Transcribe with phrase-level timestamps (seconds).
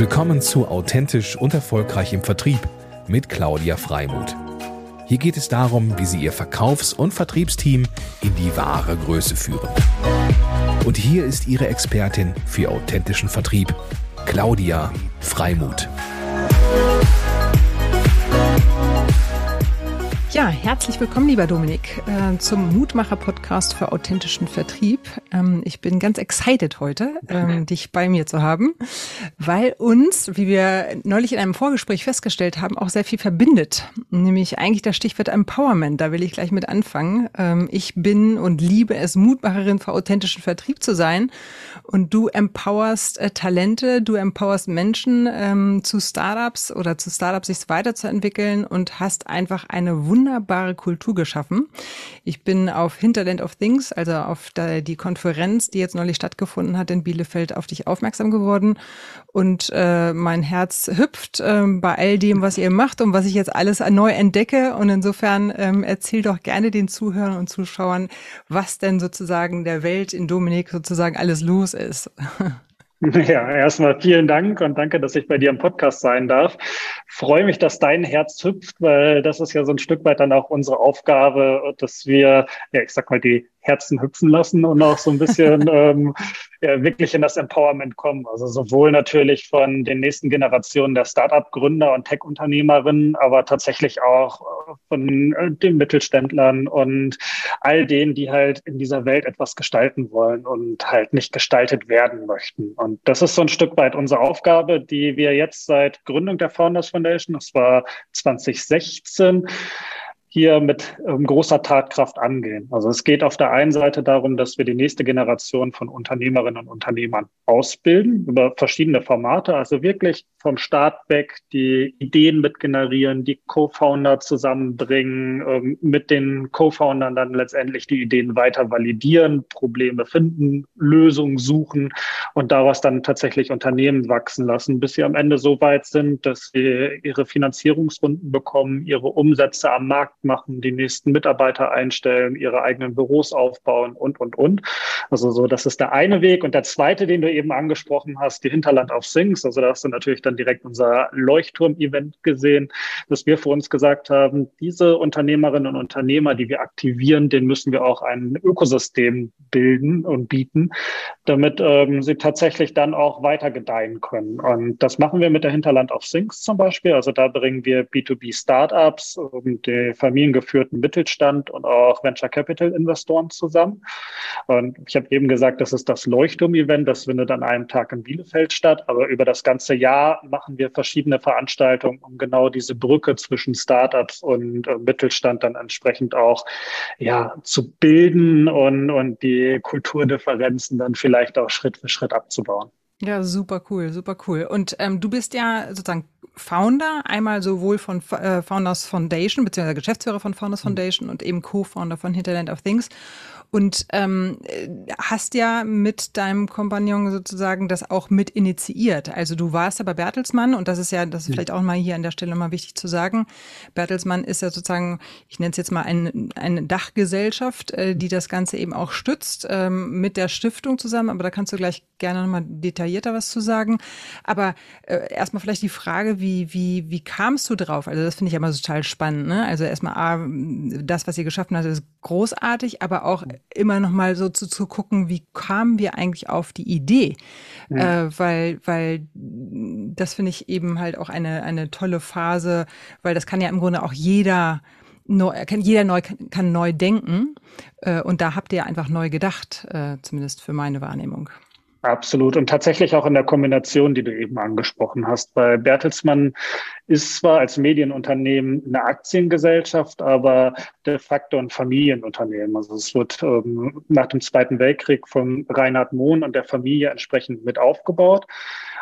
[0.00, 2.58] Willkommen zu Authentisch und Erfolgreich im Vertrieb
[3.06, 4.34] mit Claudia Freimuth.
[5.04, 7.84] Hier geht es darum, wie Sie Ihr Verkaufs- und Vertriebsteam
[8.22, 9.68] in die wahre Größe führen.
[10.86, 13.74] Und hier ist Ihre Expertin für authentischen Vertrieb,
[14.24, 14.90] Claudia
[15.20, 15.86] Freimuth.
[20.32, 25.00] Ja, herzlich willkommen, lieber Dominik, äh, zum Mutmacher-Podcast für authentischen Vertrieb.
[25.32, 28.74] Ähm, ich bin ganz excited heute, ähm, dich bei mir zu haben,
[29.38, 33.90] weil uns, wie wir neulich in einem Vorgespräch festgestellt haben, auch sehr viel verbindet.
[34.10, 36.00] Nämlich eigentlich das Stichwort Empowerment.
[36.00, 37.28] Da will ich gleich mit anfangen.
[37.36, 41.30] Ähm, ich bin und liebe es, Mutmacherin für authentischen Vertrieb zu sein.
[41.82, 48.64] Und du empowerst äh, Talente, du empowerst Menschen zu Startups oder zu Startups sich weiterzuentwickeln
[48.64, 51.68] und hast einfach eine wunderbare wunderbare Kultur geschaffen.
[52.24, 56.90] Ich bin auf Hinterland of Things, also auf die Konferenz, die jetzt neulich stattgefunden hat
[56.90, 58.78] in Bielefeld, auf dich aufmerksam geworden.
[59.26, 63.34] Und äh, mein Herz hüpft äh, bei all dem, was ihr macht und was ich
[63.34, 64.74] jetzt alles neu entdecke.
[64.76, 68.08] Und insofern ähm, erzähl doch gerne den Zuhörern und Zuschauern,
[68.48, 72.10] was denn sozusagen der Welt in Dominik sozusagen alles los ist.
[73.28, 76.58] Ja, erstmal vielen Dank und danke, dass ich bei dir im Podcast sein darf.
[77.06, 80.32] Freue mich, dass dein Herz hüpft, weil das ist ja so ein Stück weit dann
[80.32, 84.98] auch unsere Aufgabe, dass wir, ja, ich sag mal, die Herzen hüpfen lassen und auch
[84.98, 86.14] so ein bisschen ähm,
[86.62, 88.26] ja, wirklich in das Empowerment kommen.
[88.30, 94.72] Also sowohl natürlich von den nächsten Generationen der Startup-Gründer und Tech-Unternehmerinnen, aber tatsächlich auch äh,
[94.88, 97.16] von äh, den Mittelständlern und
[97.60, 102.26] all denen, die halt in dieser Welt etwas gestalten wollen und halt nicht gestaltet werden
[102.26, 102.72] möchten.
[102.72, 106.50] Und das ist so ein Stück weit unsere Aufgabe, die wir jetzt seit Gründung der
[106.50, 109.46] Founders Foundation, das war 2016,
[110.32, 112.68] hier mit ähm, großer Tatkraft angehen.
[112.70, 116.56] Also es geht auf der einen Seite darum, dass wir die nächste Generation von Unternehmerinnen
[116.56, 123.24] und Unternehmern ausbilden über verschiedene Formate, also wirklich vom Start weg die Ideen mit generieren,
[123.24, 130.64] die Co-Founder zusammenbringen, ähm, mit den Co-Foundern dann letztendlich die Ideen weiter validieren, Probleme finden,
[130.76, 131.92] Lösungen suchen
[132.34, 136.50] und daraus dann tatsächlich Unternehmen wachsen lassen, bis sie am Ende so weit sind, dass
[136.52, 142.94] sie ihre Finanzierungsrunden bekommen, ihre Umsätze am Markt machen, die nächsten Mitarbeiter einstellen, ihre eigenen
[142.94, 144.62] Büros aufbauen und, und, und.
[145.10, 146.44] Also so, das ist der eine Weg.
[146.44, 149.44] Und der zweite, den du eben angesprochen hast, die Hinterland auf Sings.
[149.44, 152.68] Also da hast du natürlich dann direkt unser Leuchtturm-Event gesehen,
[153.08, 157.72] dass wir für uns gesagt haben, diese Unternehmerinnen und Unternehmer, die wir aktivieren, denen müssen
[157.72, 160.70] wir auch ein Ökosystem bilden und bieten,
[161.24, 164.40] damit ähm, sie tatsächlich dann auch weiter gedeihen können.
[164.40, 166.92] Und das machen wir mit der Hinterland auf Sings zum Beispiel.
[166.92, 173.30] Also da bringen wir B2B Startups und die familiengeführten Mittelstand und auch Venture Capital Investoren
[173.30, 173.82] zusammen.
[174.46, 178.02] Und ich habe eben gesagt, das ist das Leuchtturm-Event, das findet an einem Tag in
[178.02, 178.82] Bielefeld statt.
[178.88, 184.22] Aber über das ganze Jahr machen wir verschiedene Veranstaltungen, um genau diese Brücke zwischen Startups
[184.22, 186.44] und äh, Mittelstand dann entsprechend auch
[186.98, 192.70] ja, zu bilden und, und die Kulturdifferenzen dann vielleicht auch Schritt für Schritt abzubauen.
[193.02, 194.42] Ja, super cool, super cool.
[194.42, 196.04] Und ähm, du bist ja sozusagen
[196.36, 200.68] Founder, einmal sowohl von äh, Founders Foundation, beziehungsweise Geschäftsführer von Founders mhm.
[200.68, 202.88] Foundation und eben Co-Founder von Hinterland of Things.
[203.50, 204.38] Und ähm,
[204.98, 209.12] hast ja mit deinem Kompagnon sozusagen das auch mit initiiert.
[209.12, 211.76] Also du warst ja bei Bertelsmann und das ist ja, das ist vielleicht auch mal
[211.76, 213.26] hier an der Stelle mal wichtig zu sagen.
[213.74, 218.28] Bertelsmann ist ja sozusagen, ich nenne es jetzt mal eine, eine Dachgesellschaft, äh, die das
[218.28, 221.10] Ganze eben auch stützt, ähm, mit der Stiftung zusammen.
[221.10, 223.78] Aber da kannst du gleich gerne nochmal detaillierter was zu sagen.
[224.22, 227.88] Aber äh, erstmal vielleicht die Frage, wie, wie, wie kamst du drauf?
[227.88, 229.26] Also das finde ich immer total spannend.
[229.26, 229.44] Ne?
[229.44, 230.26] Also erstmal, A,
[230.82, 233.24] das, was ihr geschaffen habt, ist großartig, aber auch
[233.54, 237.16] immer noch mal so zu, zu gucken, wie kamen wir eigentlich auf die Idee?
[237.68, 238.06] Ja.
[238.06, 242.66] Äh, weil, weil das finde ich eben halt auch eine, eine tolle Phase,
[243.02, 244.62] weil das kann ja im Grunde auch jeder
[245.06, 247.34] neu, kann, jeder neu, kann, kann neu denken.
[247.82, 251.30] Äh, und da habt ihr einfach neu gedacht, äh, zumindest für meine Wahrnehmung.
[251.82, 252.36] Absolut.
[252.36, 255.34] Und tatsächlich auch in der Kombination, die du eben angesprochen hast.
[255.34, 256.34] Weil Bertelsmann
[256.86, 260.54] ist zwar als Medienunternehmen eine Aktiengesellschaft, aber
[260.84, 262.54] de facto ein Familienunternehmen.
[262.54, 267.46] Also es wird ähm, nach dem Zweiten Weltkrieg von Reinhard Mohn und der Familie entsprechend
[267.46, 268.26] mit aufgebaut.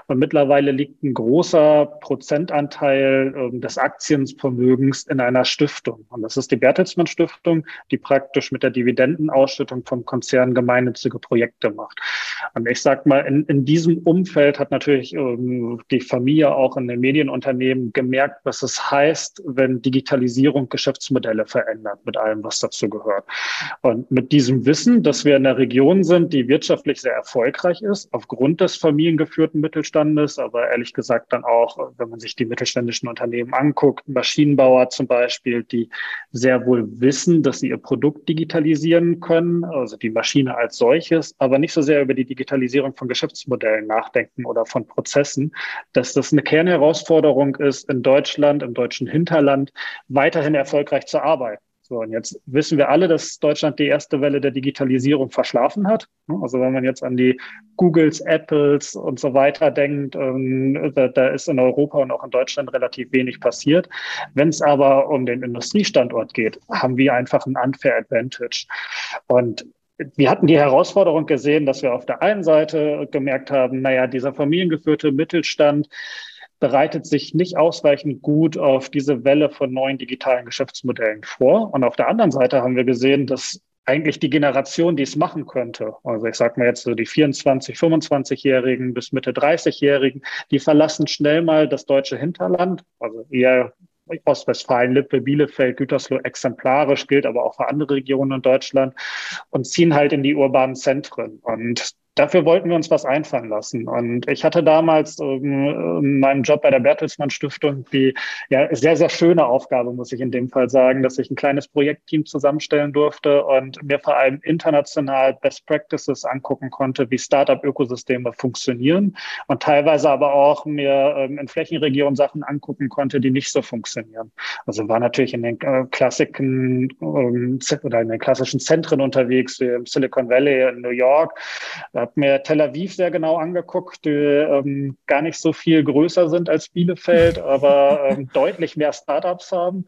[0.09, 6.07] Und mittlerweile liegt ein großer Prozentanteil äh, des Aktienvermögens in einer Stiftung.
[6.09, 11.71] Und das ist die Bertelsmann Stiftung, die praktisch mit der Dividendenausschüttung vom Konzern gemeinnützige Projekte
[11.71, 12.01] macht.
[12.55, 16.89] Und ich sag mal, in, in diesem Umfeld hat natürlich ähm, die Familie auch in
[16.89, 23.27] den Medienunternehmen gemerkt, was es heißt, wenn Digitalisierung Geschäftsmodelle verändert, mit allem, was dazu gehört.
[23.83, 28.09] Und mit diesem Wissen, dass wir in einer Region sind, die wirtschaftlich sehr erfolgreich ist,
[28.15, 33.09] aufgrund des familiengeführten Mittelstands, Mittelstandes, aber ehrlich gesagt dann auch, wenn man sich die mittelständischen
[33.09, 35.89] Unternehmen anguckt, Maschinenbauer zum Beispiel, die
[36.31, 41.59] sehr wohl wissen, dass sie ihr Produkt digitalisieren können, also die Maschine als solches, aber
[41.59, 45.55] nicht so sehr über die Digitalisierung von Geschäftsmodellen nachdenken oder von Prozessen,
[45.93, 49.73] dass das eine Kernherausforderung ist, in Deutschland, im deutschen Hinterland
[50.09, 51.68] weiterhin erfolgreich zu arbeiten.
[51.89, 56.07] So, und jetzt wissen wir alle, dass Deutschland die erste Welle der Digitalisierung verschlafen hat.
[56.43, 57.41] Also wenn man jetzt an die
[57.77, 62.31] Googles, Apples und so weiter denkt, ähm, da, da ist in Europa und auch in
[62.31, 63.89] Deutschland relativ wenig passiert.
[64.35, 68.67] Wenn es aber um den Industriestandort geht, haben wir einfach ein unfair advantage.
[69.27, 69.65] Und
[70.17, 74.35] wir hatten die Herausforderung gesehen, dass wir auf der einen Seite gemerkt haben, naja, dieser
[74.35, 75.89] familiengeführte Mittelstand,
[76.61, 81.73] bereitet sich nicht ausreichend gut auf diese Welle von neuen digitalen Geschäftsmodellen vor.
[81.73, 85.47] Und auf der anderen Seite haben wir gesehen, dass eigentlich die Generation, die es machen
[85.47, 91.07] könnte, also ich sage mal jetzt so die 24, 25-Jährigen bis Mitte 30-Jährigen, die verlassen
[91.07, 93.73] schnell mal das deutsche Hinterland, also eher
[94.25, 98.95] Ostwestfalen, Lippe, Bielefeld, Gütersloh exemplarisch gilt, aber auch für andere Regionen in Deutschland
[99.51, 101.39] und ziehen halt in die urbanen Zentren.
[101.43, 103.89] Und dafür wollten wir uns was einfallen lassen.
[103.89, 108.15] Und ich hatte damals ähm, in meinem Job bei der Bertelsmann Stiftung die
[108.49, 111.69] ja, sehr, sehr schöne Aufgabe, muss ich in dem Fall sagen, dass ich ein kleines
[111.69, 119.17] Projektteam zusammenstellen durfte und mir vor allem international Best Practices angucken konnte, wie Startup-Ökosysteme funktionieren
[119.47, 124.33] und teilweise aber auch mir ähm, in Flächenregionen Sachen angucken konnte, die nicht so funktionieren.
[124.67, 129.67] Also war natürlich in den äh, Klassiken ähm, oder in den klassischen Zentren unterwegs, wie
[129.67, 131.39] im Silicon Valley in New York.
[131.93, 136.31] Da habe mir Tel Aviv sehr genau angeguckt, die ähm, gar nicht so viel größer
[136.31, 139.87] sind als Bielefeld, aber ähm, deutlich mehr Startups haben.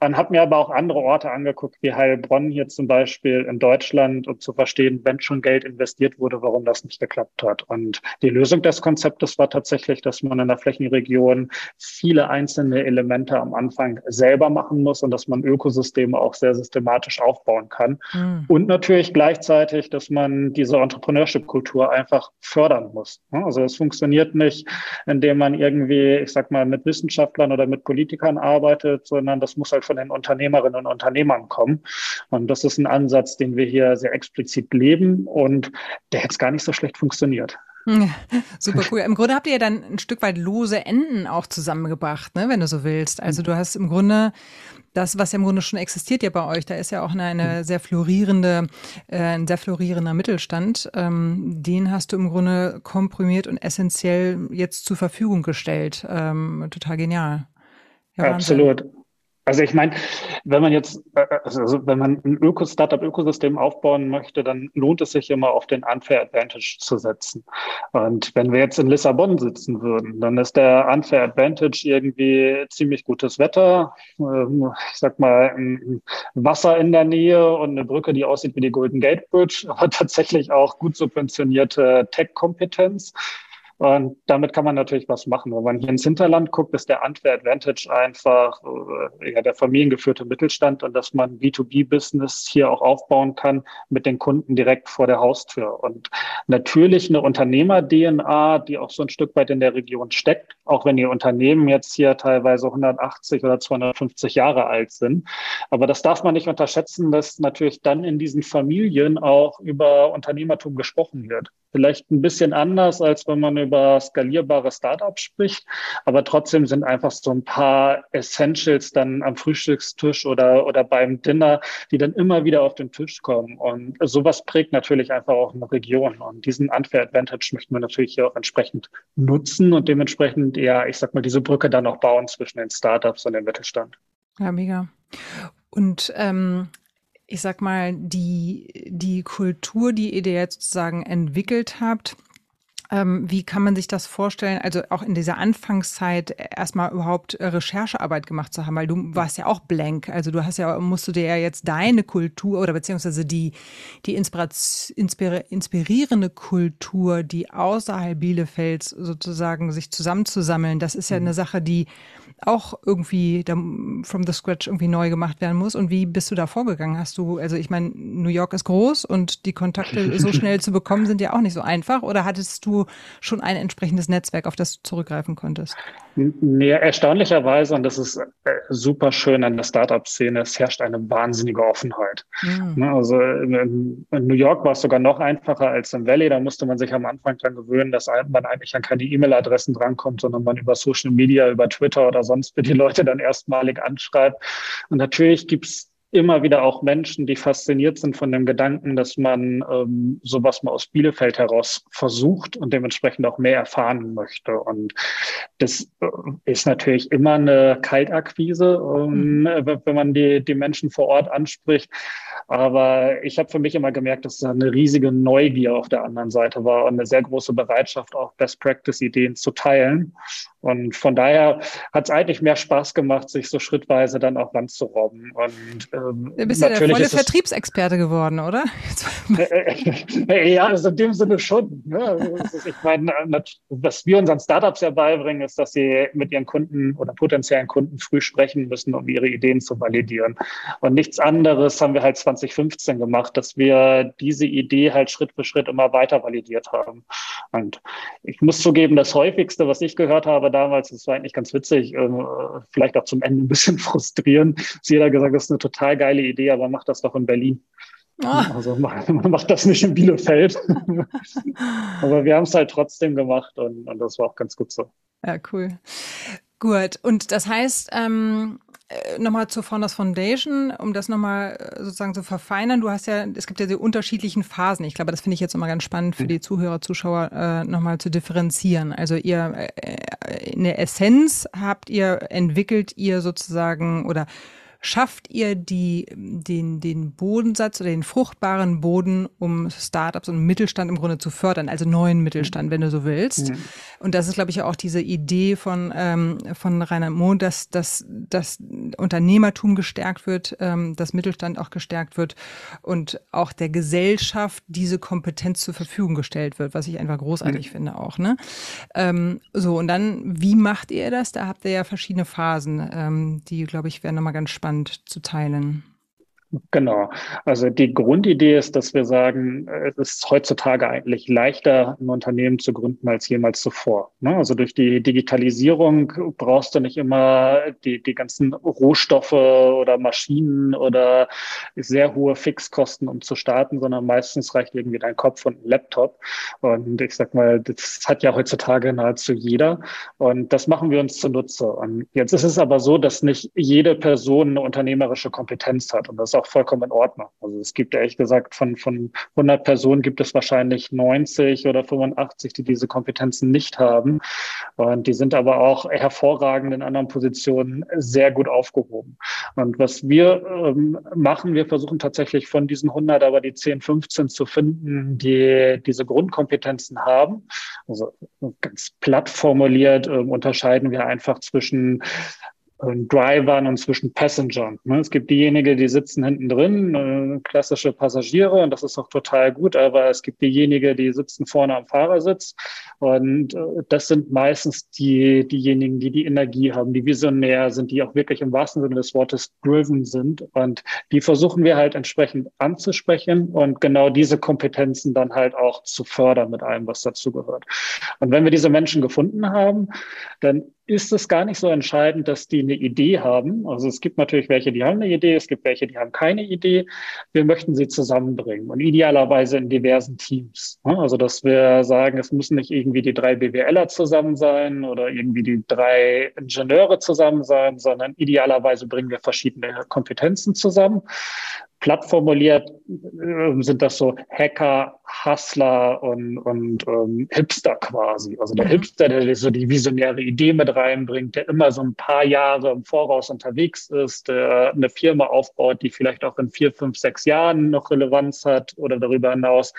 [0.00, 4.28] Dann habe mir aber auch andere Orte angeguckt, wie Heilbronn hier zum Beispiel in Deutschland,
[4.28, 7.62] um zu verstehen, wenn schon Geld investiert wurde, warum das nicht geklappt hat.
[7.62, 13.38] Und die Lösung des Konzeptes war tatsächlich, dass man in der Flächenregion viele einzelne Elemente
[13.40, 17.98] am Anfang selber machen muss und dass man Ökosysteme auch sehr systematisch aufbauen kann.
[18.12, 18.44] Mhm.
[18.48, 23.22] Und natürlich gleichzeitig, dass man diese Entrepreneurship Kultur einfach fördern muss.
[23.30, 24.68] Also es funktioniert nicht,
[25.06, 29.70] indem man irgendwie, ich sag mal, mit Wissenschaftlern oder mit Politikern arbeitet, sondern das muss
[29.70, 31.84] halt von den Unternehmerinnen und Unternehmern kommen.
[32.30, 35.70] Und das ist ein Ansatz, den wir hier sehr explizit leben und
[36.10, 37.56] der jetzt gar nicht so schlecht funktioniert.
[37.86, 38.08] Ja,
[38.58, 39.00] super cool.
[39.00, 42.60] Im Grunde habt ihr ja dann ein Stück weit lose Enden auch zusammengebracht, ne, wenn
[42.60, 43.22] du so willst.
[43.22, 44.32] Also du hast im Grunde
[44.94, 47.24] das, was ja im Grunde schon existiert ja bei euch, da ist ja auch eine,
[47.24, 48.68] eine sehr florierende,
[49.08, 50.88] äh, ein sehr florierender Mittelstand.
[50.94, 56.06] Ähm, den hast du im Grunde komprimiert und essentiell jetzt zur Verfügung gestellt.
[56.08, 57.48] Ähm, total genial.
[58.16, 58.84] Ja, Absolut.
[59.46, 59.94] Also ich meine,
[60.44, 65.12] wenn man jetzt, äh, also wenn man ein Öko Startup-Ökosystem aufbauen möchte, dann lohnt es
[65.12, 67.44] sich immer auf den Unfair Advantage zu setzen.
[67.92, 73.04] Und wenn wir jetzt in Lissabon sitzen würden, dann ist der Unfair Advantage irgendwie ziemlich
[73.04, 75.54] gutes Wetter, ähm, ich sag mal
[76.34, 79.90] Wasser in der Nähe und eine Brücke, die aussieht wie die Golden Gate Bridge, aber
[79.90, 83.12] tatsächlich auch gut subventionierte Tech-Kompetenz.
[83.78, 85.52] Und damit kann man natürlich was machen.
[85.52, 88.62] Wenn man hier ins Hinterland guckt, ist der Unfair Advantage einfach
[89.20, 94.18] äh, ja, der familiengeführte Mittelstand und dass man B2B-Business hier auch aufbauen kann mit den
[94.20, 95.82] Kunden direkt vor der Haustür.
[95.82, 96.08] Und
[96.46, 100.96] natürlich eine Unternehmer-DNA, die auch so ein Stück weit in der Region steckt, auch wenn
[100.96, 105.28] die Unternehmen jetzt hier teilweise 180 oder 250 Jahre alt sind.
[105.70, 110.76] Aber das darf man nicht unterschätzen, dass natürlich dann in diesen Familien auch über Unternehmertum
[110.76, 111.50] gesprochen wird.
[111.74, 115.66] Vielleicht ein bisschen anders, als wenn man über skalierbare Startups spricht,
[116.04, 121.60] aber trotzdem sind einfach so ein paar Essentials dann am Frühstückstisch oder, oder beim Dinner,
[121.90, 123.58] die dann immer wieder auf den Tisch kommen.
[123.58, 126.18] Und sowas prägt natürlich einfach auch eine Region.
[126.18, 130.98] Und diesen Unfair Advantage möchten wir natürlich hier auch entsprechend nutzen und dementsprechend eher, ich
[130.98, 133.98] sag mal, diese Brücke dann auch bauen zwischen den Startups und dem Mittelstand.
[134.38, 134.86] Ja, mega.
[135.70, 136.68] Und ähm,
[137.26, 142.16] ich sag mal, die, die Kultur, die ihr jetzt sozusagen entwickelt habt,
[142.90, 144.60] wie kann man sich das vorstellen?
[144.62, 149.38] Also auch in dieser Anfangszeit erstmal überhaupt äh, Recherchearbeit gemacht zu haben, weil du warst
[149.38, 150.08] ja auch blank.
[150.08, 153.52] Also du hast ja, musst du dir ja jetzt deine Kultur oder beziehungsweise die,
[154.06, 161.34] die inspirierende Kultur, die außerhalb Bielefelds sozusagen sich zusammenzusammeln, das ist ja eine mhm.
[161.34, 161.86] Sache, die
[162.46, 165.74] auch irgendwie from the scratch irgendwie neu gemacht werden muss.
[165.74, 166.98] Und wie bist du da vorgegangen?
[166.98, 170.72] Hast du, also ich meine, New York ist groß und die Kontakte so schnell zu
[170.72, 172.02] bekommen sind ja auch nicht so einfach.
[172.02, 175.76] Oder hattest du du schon ein entsprechendes Netzwerk, auf das du zurückgreifen konntest?
[176.16, 181.62] Nee, erstaunlicherweise, und das ist äh, super schön an der Startup-Szene, es herrscht eine wahnsinnige
[181.64, 182.24] Offenheit.
[182.42, 182.82] Mhm.
[182.82, 186.28] Also in, New York war es sogar noch einfacher als im Valley.
[186.28, 190.20] Da musste man sich am Anfang dran gewöhnen, dass man eigentlich an keine E-Mail-Adressen drankommt,
[190.20, 194.42] sondern man über Social Media, über Twitter oder sonst wie die Leute dann erstmalig anschreibt.
[194.88, 199.64] Und natürlich gibt's immer wieder auch Menschen, die fasziniert sind von dem Gedanken, dass man
[199.68, 204.58] ähm, sowas mal aus Bielefeld heraus versucht und dementsprechend auch mehr erfahren möchte.
[204.60, 204.94] Und
[205.58, 206.06] das äh,
[206.44, 209.80] ist natürlich immer eine Kaltakquise, ähm, mhm.
[209.84, 211.90] wenn man die, die Menschen vor Ort anspricht.
[212.46, 216.30] Aber ich habe für mich immer gemerkt, dass da eine riesige Neugier auf der anderen
[216.30, 220.14] Seite war und eine sehr große Bereitschaft, auch Best-Practice-Ideen zu teilen.
[220.64, 221.60] Und von daher
[221.92, 225.30] hat es eigentlich mehr Spaß gemacht, sich so schrittweise dann auch ranzurobben.
[225.32, 228.64] Und ähm, du bist ja der volle Vertriebsexperte geworden, oder?
[230.46, 231.82] ja, also in dem Sinne schon.
[231.84, 232.34] Ne?
[232.64, 233.12] ich meine,
[233.68, 237.98] was wir unseren Startups ja beibringen, ist, dass sie mit ihren Kunden oder potenziellen Kunden
[237.98, 240.34] früh sprechen müssen, um ihre Ideen zu validieren.
[240.80, 245.44] Und nichts anderes haben wir halt 2015 gemacht, dass wir diese Idee halt Schritt für
[245.44, 247.04] Schritt immer weiter validiert haben.
[247.52, 247.82] Und
[248.22, 251.94] ich muss zugeben, das häufigste, was ich gehört habe damals, das war eigentlich ganz witzig,
[251.94, 252.08] äh,
[252.70, 256.22] vielleicht auch zum Ende ein bisschen frustrierend, dass jeder gesagt, das ist eine total geile
[256.22, 257.62] Idee, aber mach das doch in Berlin.
[258.22, 258.52] Ah.
[258.54, 260.56] Also man macht das nicht in Bielefeld.
[262.00, 264.90] aber wir haben es halt trotzdem gemacht und, und das war auch ganz gut so.
[265.26, 265.78] Ja, cool.
[266.64, 272.14] Gut, und das heißt, ähm, äh, nochmal zur Founders Foundation, um das nochmal äh, sozusagen
[272.14, 272.80] zu verfeinern.
[272.80, 274.86] Du hast ja, es gibt ja die unterschiedlichen Phasen.
[274.86, 277.98] Ich glaube, das finde ich jetzt nochmal ganz spannend für die Zuhörer, Zuschauer äh, nochmal
[277.98, 278.94] zu differenzieren.
[278.94, 284.24] Also ihr äh, in der Essenz habt ihr entwickelt ihr sozusagen oder
[284.84, 290.98] schafft ihr die, den, den Bodensatz oder den fruchtbaren Boden, um Startups und Mittelstand im
[290.98, 293.48] Grunde zu fördern, also neuen Mittelstand, wenn du so willst.
[293.48, 293.56] Mhm.
[293.98, 298.04] Und das ist, glaube ich, auch diese Idee von, ähm, von Rainer Mohn, dass, dass,
[298.08, 298.58] dass
[298.98, 302.34] Unternehmertum gestärkt wird, ähm, dass Mittelstand auch gestärkt wird
[302.82, 307.72] und auch der Gesellschaft diese Kompetenz zur Verfügung gestellt wird, was ich einfach großartig mhm.
[307.72, 308.18] finde auch.
[308.18, 308.36] Ne?
[308.94, 311.32] Ähm, so, und dann, wie macht ihr das?
[311.32, 315.08] Da habt ihr ja verschiedene Phasen, ähm, die, glaube ich, wären nochmal ganz spannend spannend
[315.08, 315.84] zu teilen.
[316.70, 317.10] Genau.
[317.44, 322.72] Also die Grundidee ist, dass wir sagen, es ist heutzutage eigentlich leichter, ein Unternehmen zu
[322.72, 324.12] gründen als jemals zuvor.
[324.20, 324.36] Ne?
[324.36, 331.28] Also durch die Digitalisierung brauchst du nicht immer die, die ganzen Rohstoffe oder Maschinen oder
[331.76, 336.20] sehr hohe Fixkosten, um zu starten, sondern meistens reicht irgendwie dein Kopf und ein Laptop.
[336.60, 339.80] Und ich sag mal, das hat ja heutzutage nahezu jeder.
[340.18, 341.66] Und das machen wir uns zunutze.
[341.66, 346.08] Und jetzt ist es aber so, dass nicht jede Person eine unternehmerische Kompetenz hat.
[346.08, 347.28] Und das auch auch vollkommen in Ordnung.
[347.40, 352.52] Also es gibt ehrlich gesagt von, von 100 Personen gibt es wahrscheinlich 90 oder 85,
[352.52, 354.20] die diese Kompetenzen nicht haben.
[354.76, 359.16] Und die sind aber auch hervorragend in anderen Positionen sehr gut aufgehoben.
[359.56, 364.28] Und was wir ähm, machen, wir versuchen tatsächlich von diesen 100 aber die 10, 15
[364.28, 367.46] zu finden, die diese Grundkompetenzen haben.
[367.86, 368.12] Also
[368.60, 372.02] ganz platt formuliert äh, unterscheiden wir einfach zwischen
[372.80, 374.78] Drivern und zwischen Passengern.
[374.84, 374.98] Ne?
[374.98, 379.52] Es gibt diejenigen, die sitzen hinten drin, äh, klassische Passagiere, und das ist auch total
[379.52, 382.54] gut, aber es gibt diejenigen, die sitzen vorne am Fahrersitz.
[382.98, 388.02] Und äh, das sind meistens die, diejenigen, die die Energie haben, die visionär sind, die
[388.02, 390.44] auch wirklich im wahrsten Sinne des Wortes driven sind.
[390.52, 396.04] Und die versuchen wir halt entsprechend anzusprechen und genau diese Kompetenzen dann halt auch zu
[396.04, 397.64] fördern mit allem, was dazugehört.
[398.18, 399.88] Und wenn wir diese Menschen gefunden haben,
[400.40, 403.66] dann ist es gar nicht so entscheidend, dass die eine Idee haben.
[403.66, 406.42] Also es gibt natürlich welche, die haben eine Idee, es gibt welche, die haben keine
[406.42, 406.86] Idee.
[407.32, 410.80] Wir möchten sie zusammenbringen und idealerweise in diversen Teams.
[410.82, 415.42] Also dass wir sagen, es müssen nicht irgendwie die drei BWLer zusammen sein oder irgendwie
[415.42, 421.02] die drei Ingenieure zusammen sein, sondern idealerweise bringen wir verschiedene Kompetenzen zusammen
[421.84, 428.38] platt formuliert äh, sind das so Hacker, Hustler und, und ähm, Hipster quasi.
[428.40, 428.70] Also der mhm.
[428.70, 432.84] Hipster, der so die visionäre Idee mit reinbringt, der immer so ein paar Jahre im
[432.84, 437.68] Voraus unterwegs ist, der eine Firma aufbaut, die vielleicht auch in vier, fünf, sechs Jahren
[437.68, 439.74] noch Relevanz hat oder darüber hinaus.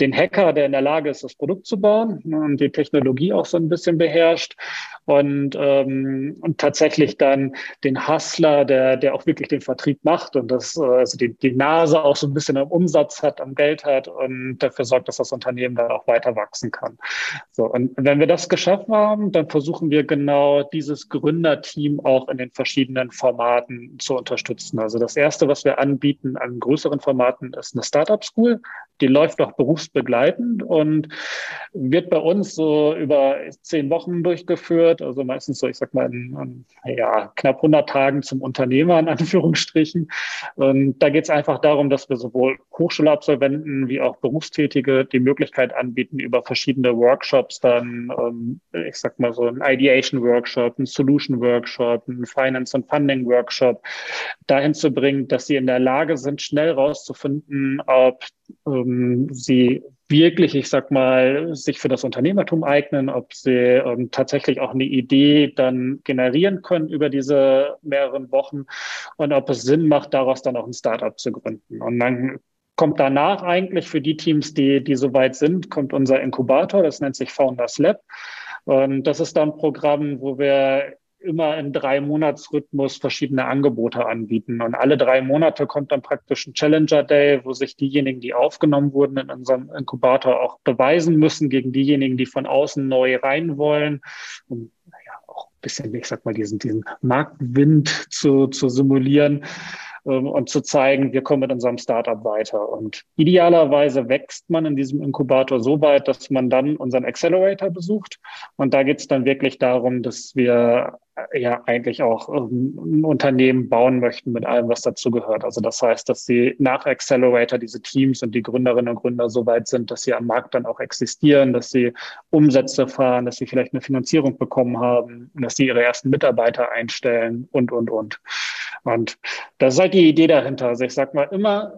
[0.00, 3.44] Den Hacker, der in der Lage ist, das Produkt zu bauen und die Technologie auch
[3.44, 4.56] so ein bisschen beherrscht
[5.04, 10.48] und, ähm, und tatsächlich dann den Hustler, der, der auch wirklich den Vertrieb macht und
[10.48, 13.84] das, äh, also die, die Nase auch so ein bisschen am Umsatz hat, am Geld
[13.84, 16.98] hat und dafür sorgt, dass das Unternehmen dann auch weiter wachsen kann.
[17.52, 22.38] So, und wenn wir das geschaffen haben, dann versuchen wir genau dieses Gründerteam auch in
[22.38, 24.78] den verschiedenen Formaten zu unterstützen.
[24.78, 28.60] Also das erste, was wir anbieten an größeren Formaten, ist eine Startup School.
[29.00, 31.08] die läuft auch berufsbegleitend und
[31.72, 36.64] wird bei uns so über zehn Wochen durchgeführt, also meistens so, ich sag mal, in,
[36.84, 40.08] in ja, knapp 100 Tagen zum Unternehmer in Anführungsstrichen.
[40.54, 45.74] Und da geht es einfach darum, dass wir sowohl Hochschulabsolventen wie auch Berufstätige die Möglichkeit
[45.74, 51.40] anbieten, über verschiedene Workshops dann, ähm, ich sag mal so ein Ideation Workshop, ein Solution
[51.40, 53.82] Workshop, ein Finance und Funding Workshop,
[54.46, 58.24] dahin zu bringen, dass sie in der Lage sind, schnell rauszufinden, ob
[58.66, 59.82] ähm, sie
[60.14, 64.84] wirklich, ich sag mal, sich für das Unternehmertum eignen, ob sie ähm, tatsächlich auch eine
[64.84, 68.64] Idee dann generieren können über diese mehreren Wochen
[69.16, 71.82] und ob es Sinn macht, daraus dann auch ein Startup zu gründen.
[71.82, 72.38] Und dann
[72.76, 77.16] kommt danach eigentlich für die Teams, die, die soweit sind, kommt unser Inkubator, das nennt
[77.16, 78.00] sich Founders Lab.
[78.64, 84.60] Und das ist dann ein Programm, wo wir immer in drei Monatsrhythmus verschiedene Angebote anbieten.
[84.60, 88.92] Und alle drei Monate kommt dann praktisch ein Challenger Day, wo sich diejenigen, die aufgenommen
[88.92, 94.00] wurden in unserem Inkubator, auch beweisen müssen gegen diejenigen, die von außen neu rein wollen.
[94.48, 99.44] Um ja, auch ein bisschen, ich sag mal, diesen, diesen Marktwind zu, zu simulieren
[100.06, 102.68] ähm, und zu zeigen, wir kommen mit unserem Startup weiter.
[102.68, 108.18] Und idealerweise wächst man in diesem Inkubator so weit, dass man dann unseren Accelerator besucht.
[108.56, 110.98] Und da geht es dann wirklich darum, dass wir
[111.32, 115.44] ja eigentlich auch ähm, ein Unternehmen bauen möchten mit allem, was dazu gehört.
[115.44, 119.46] Also das heißt, dass sie nach Accelerator diese Teams und die Gründerinnen und Gründer so
[119.46, 121.92] weit sind, dass sie am Markt dann auch existieren, dass sie
[122.30, 127.48] Umsätze fahren, dass sie vielleicht eine Finanzierung bekommen haben, dass sie ihre ersten Mitarbeiter einstellen
[127.52, 128.20] und, und, und.
[128.82, 129.18] Und
[129.58, 130.68] das ist halt die Idee dahinter.
[130.68, 131.74] Also ich sag mal immer,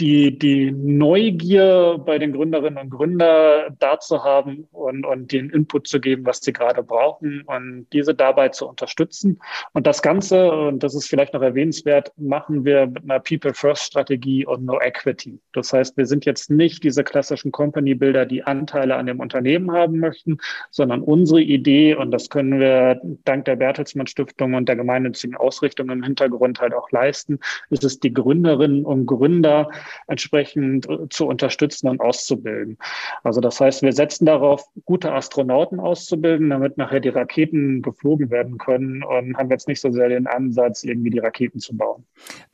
[0.00, 5.86] die, die Neugier bei den Gründerinnen und Gründern da zu haben und, und den Input
[5.86, 9.40] zu geben, was sie gerade brauchen und diese dabei zu unterstützen.
[9.72, 14.64] Und das Ganze, und das ist vielleicht noch erwähnenswert, machen wir mit einer People-First-Strategie und
[14.64, 15.38] No Equity.
[15.52, 19.98] Das heißt, wir sind jetzt nicht diese klassischen Company-Builder, die Anteile an dem Unternehmen haben
[19.98, 20.38] möchten,
[20.70, 25.90] sondern unsere Idee, und das können wir dank der Bertelsmann Stiftung und der gemeinnützigen Ausrichtung
[25.90, 27.38] im Hintergrund halt auch leisten,
[27.68, 29.68] ist es die Gründerinnen und Gründer,
[30.06, 32.78] entsprechend äh, zu unterstützen und auszubilden.
[33.22, 38.58] Also das heißt, wir setzen darauf, gute Astronauten auszubilden, damit nachher die Raketen geflogen werden
[38.58, 42.04] können und haben jetzt nicht so sehr den Ansatz, irgendwie die Raketen zu bauen.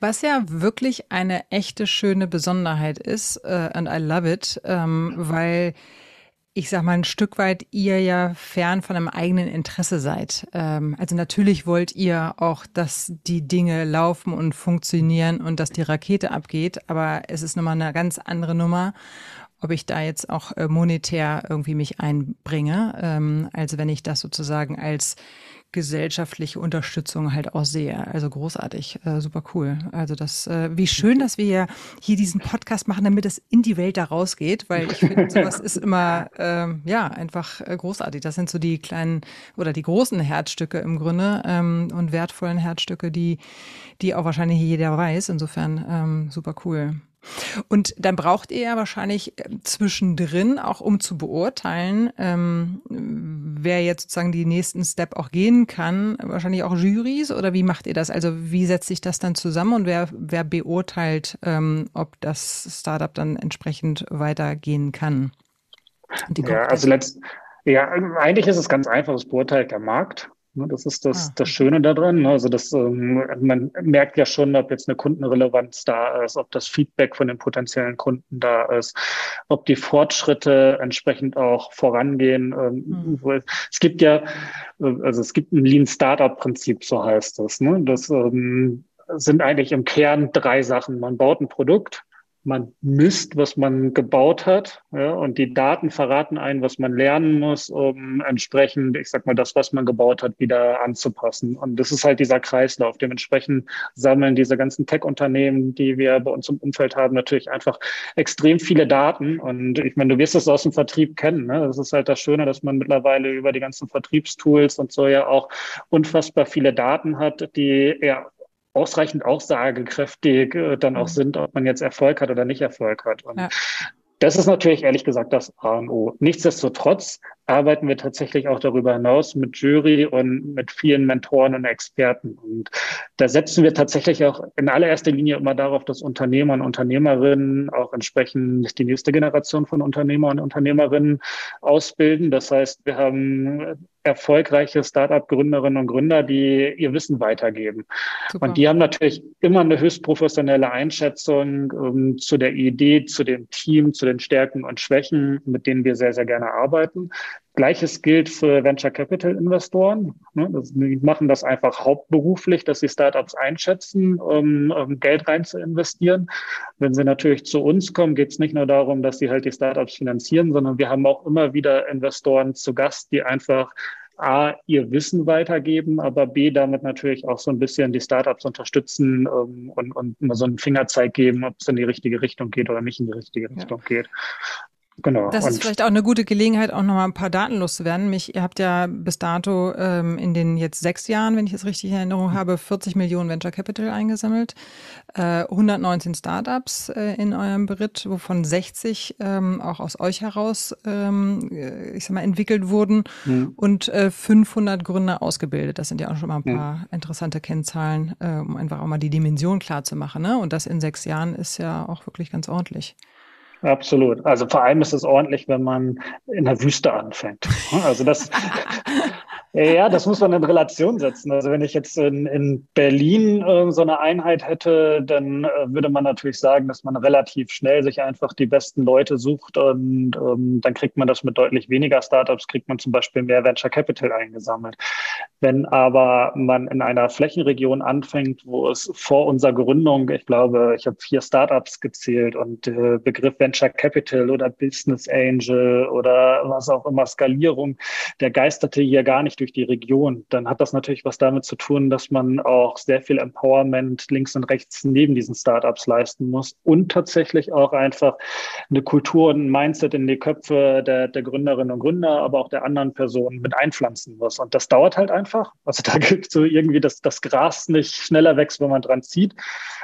[0.01, 5.75] Was ja wirklich eine echte schöne Besonderheit ist, uh, and I love it, ähm, weil
[6.57, 10.49] ich sag mal, ein Stück weit ihr ja fern von einem eigenen Interesse seid.
[10.55, 15.83] Ähm, also natürlich wollt ihr auch, dass die Dinge laufen und funktionieren und dass die
[15.83, 18.95] Rakete abgeht, aber es ist nochmal eine ganz andere Nummer,
[19.61, 22.99] ob ich da jetzt auch äh, monetär irgendwie mich einbringe.
[23.03, 25.17] Ähm, also wenn ich das sozusagen als
[25.77, 28.07] gesellschaftliche Unterstützung halt auch sehe.
[28.07, 29.79] Also großartig, äh, super cool.
[29.93, 31.67] Also das, äh, wie schön, dass wir
[32.01, 35.61] hier diesen Podcast machen, damit es in die Welt da rausgeht, weil ich finde, sowas
[35.61, 38.23] ist immer, ähm, ja, einfach äh, großartig.
[38.23, 39.21] Das sind so die kleinen
[39.59, 43.37] oder die großen Herzstücke im Grunde ähm, und wertvollen Herzstücke, die,
[44.01, 45.29] die auch wahrscheinlich jeder weiß.
[45.29, 46.95] Insofern ähm, super cool.
[47.69, 54.03] Und dann braucht ihr ja wahrscheinlich äh, zwischendrin, auch um zu beurteilen, ähm, wer jetzt
[54.03, 58.11] sozusagen die nächsten Step auch gehen kann, wahrscheinlich auch Juries oder wie macht ihr das?
[58.11, 63.13] Also wie setzt sich das dann zusammen und wer, wer beurteilt, ähm, ob das Startup
[63.13, 65.33] dann entsprechend weitergehen kann?
[66.37, 67.19] Ja, also letzt,
[67.65, 70.31] ja, eigentlich ist es ganz einfach, es beurteilt der Markt.
[70.57, 71.33] Ne, das ist das, ah.
[71.37, 72.23] das Schöne daran.
[72.23, 72.31] Ne?
[72.31, 76.67] Also das, ähm, man merkt ja schon, ob jetzt eine Kundenrelevanz da ist, ob das
[76.67, 78.97] Feedback von den potenziellen Kunden da ist,
[79.49, 82.55] ob die Fortschritte entsprechend auch vorangehen.
[82.59, 83.43] Ähm, mhm.
[83.71, 84.23] Es gibt ja,
[84.81, 87.61] äh, also es gibt ein Lean Startup Prinzip, so heißt das.
[87.61, 87.83] Ne?
[87.83, 88.85] Das ähm,
[89.17, 91.01] sind eigentlich im Kern drei Sachen.
[91.01, 92.03] Man baut ein Produkt,
[92.47, 97.39] man misst, was man gebaut hat, ja, und die Daten verraten einen, was man lernen
[97.39, 101.57] muss, um entsprechend, ich sag mal, das, was man gebaut hat, wieder anzupassen.
[101.57, 102.99] Und das ist halt dieser Kreislauf.
[102.99, 107.79] Dementsprechend sammeln diese ganzen Tech-Unternehmen, die wir bei uns im Umfeld haben, natürlich einfach
[108.15, 109.39] extrem viele Daten.
[109.41, 111.47] Und ich meine, du wirst es aus dem Vertrieb kennen.
[111.47, 111.61] Ne?
[111.67, 115.27] Das ist halt das Schöne, dass man mittlerweile über die ganzen Vertriebstools und so ja
[115.27, 115.49] auch
[115.89, 118.27] unfassbar viele Daten hat, die ja
[118.77, 121.13] ausreichend aussagekräftig äh, dann auch mhm.
[121.13, 123.25] sind, ob man jetzt Erfolg hat oder nicht Erfolg hat.
[123.25, 123.49] Und ja.
[124.19, 126.15] das ist natürlich ehrlich gesagt das A und O.
[126.21, 132.39] Nichtsdestotrotz arbeiten wir tatsächlich auch darüber hinaus mit Jury und mit vielen Mentoren und Experten.
[132.43, 132.71] Und
[133.17, 137.93] da setzen wir tatsächlich auch in allererster Linie immer darauf, dass Unternehmer und Unternehmerinnen auch
[137.93, 141.21] entsprechend die nächste Generation von Unternehmer und Unternehmerinnen
[141.61, 142.31] ausbilden.
[142.31, 147.85] Das heißt, wir haben erfolgreiche Startup-Gründerinnen und Gründer, die ihr Wissen weitergeben.
[148.31, 148.47] Super.
[148.47, 153.51] Und die haben natürlich immer eine höchst professionelle Einschätzung um, zu der Idee, zu dem
[153.51, 157.11] Team, zu den Stärken und Schwächen, mit denen wir sehr, sehr gerne arbeiten.
[157.57, 160.15] Gleiches gilt für Venture Capital Investoren.
[160.35, 160.49] Ne?
[160.53, 166.29] Die machen das einfach hauptberuflich, dass sie Startups einschätzen, um, Geld rein zu investieren.
[166.79, 169.53] Wenn sie natürlich zu uns kommen, geht es nicht nur darum, dass sie halt die
[169.53, 173.73] Startups finanzieren, sondern wir haben auch immer wieder Investoren zu Gast, die einfach
[174.19, 179.27] A, ihr Wissen weitergeben, aber B, damit natürlich auch so ein bisschen die Startups unterstützen
[179.27, 182.81] um, und, und so einen Fingerzeig geben, ob es in die richtige Richtung geht oder
[182.81, 183.97] nicht in die richtige Richtung ja.
[183.97, 184.09] geht.
[185.03, 185.31] Genau.
[185.31, 188.09] Das ist vielleicht auch eine gute Gelegenheit, auch nochmal ein paar Daten loszuwerden.
[188.09, 191.67] Mich, ihr habt ja bis dato ähm, in den jetzt sechs Jahren, wenn ich es
[191.67, 194.55] richtig in Erinnerung habe, 40 Millionen Venture Capital eingesammelt,
[195.15, 201.51] äh, 119 Startups äh, in eurem Beritt, wovon 60 ähm, auch aus euch heraus, ähm,
[201.53, 203.53] äh, ich sag mal, entwickelt wurden mhm.
[203.55, 205.79] und äh, 500 Gründer ausgebildet.
[205.79, 206.87] Das sind ja auch schon mal ein paar mhm.
[206.91, 210.23] interessante Kennzahlen, äh, um einfach auch mal die Dimension klar zu machen.
[210.23, 210.39] Ne?
[210.39, 212.97] Und das in sechs Jahren ist ja auch wirklich ganz ordentlich.
[213.67, 214.25] Absolut.
[214.25, 215.99] Also vor allem ist es ordentlich, wenn man
[216.33, 217.49] in der Wüste anfängt.
[217.85, 218.31] Also das,
[219.59, 221.33] Ja, das muss man in Relation setzen.
[221.33, 225.89] Also wenn ich jetzt in, in Berlin äh, so eine Einheit hätte, dann äh, würde
[225.89, 230.61] man natürlich sagen, dass man relativ schnell sich einfach die besten Leute sucht und ähm,
[230.61, 234.13] dann kriegt man das mit deutlich weniger Startups, kriegt man zum Beispiel mehr Venture Capital
[234.13, 234.77] eingesammelt.
[235.41, 240.87] Wenn aber man in einer Flächenregion anfängt, wo es vor unserer Gründung, ich glaube, ich
[240.87, 246.87] habe vier Startups gezählt und äh, Begriff Venture Capital oder Business Angel oder was auch
[246.87, 247.77] immer, Skalierung,
[248.21, 251.57] der geisterte hier gar nicht durch die Region, dann hat das natürlich was damit zu
[251.57, 256.57] tun, dass man auch sehr viel Empowerment links und rechts neben diesen Startups leisten muss
[256.65, 258.17] und tatsächlich auch einfach
[258.71, 262.49] eine Kultur und ein Mindset in die Köpfe der, der Gründerinnen und Gründer, aber auch
[262.49, 264.39] der anderen Personen mit einpflanzen muss.
[264.39, 265.53] Und das dauert halt einfach.
[265.65, 269.35] Also da gibt so irgendwie, dass das Gras nicht schneller wächst, wenn man dran zieht.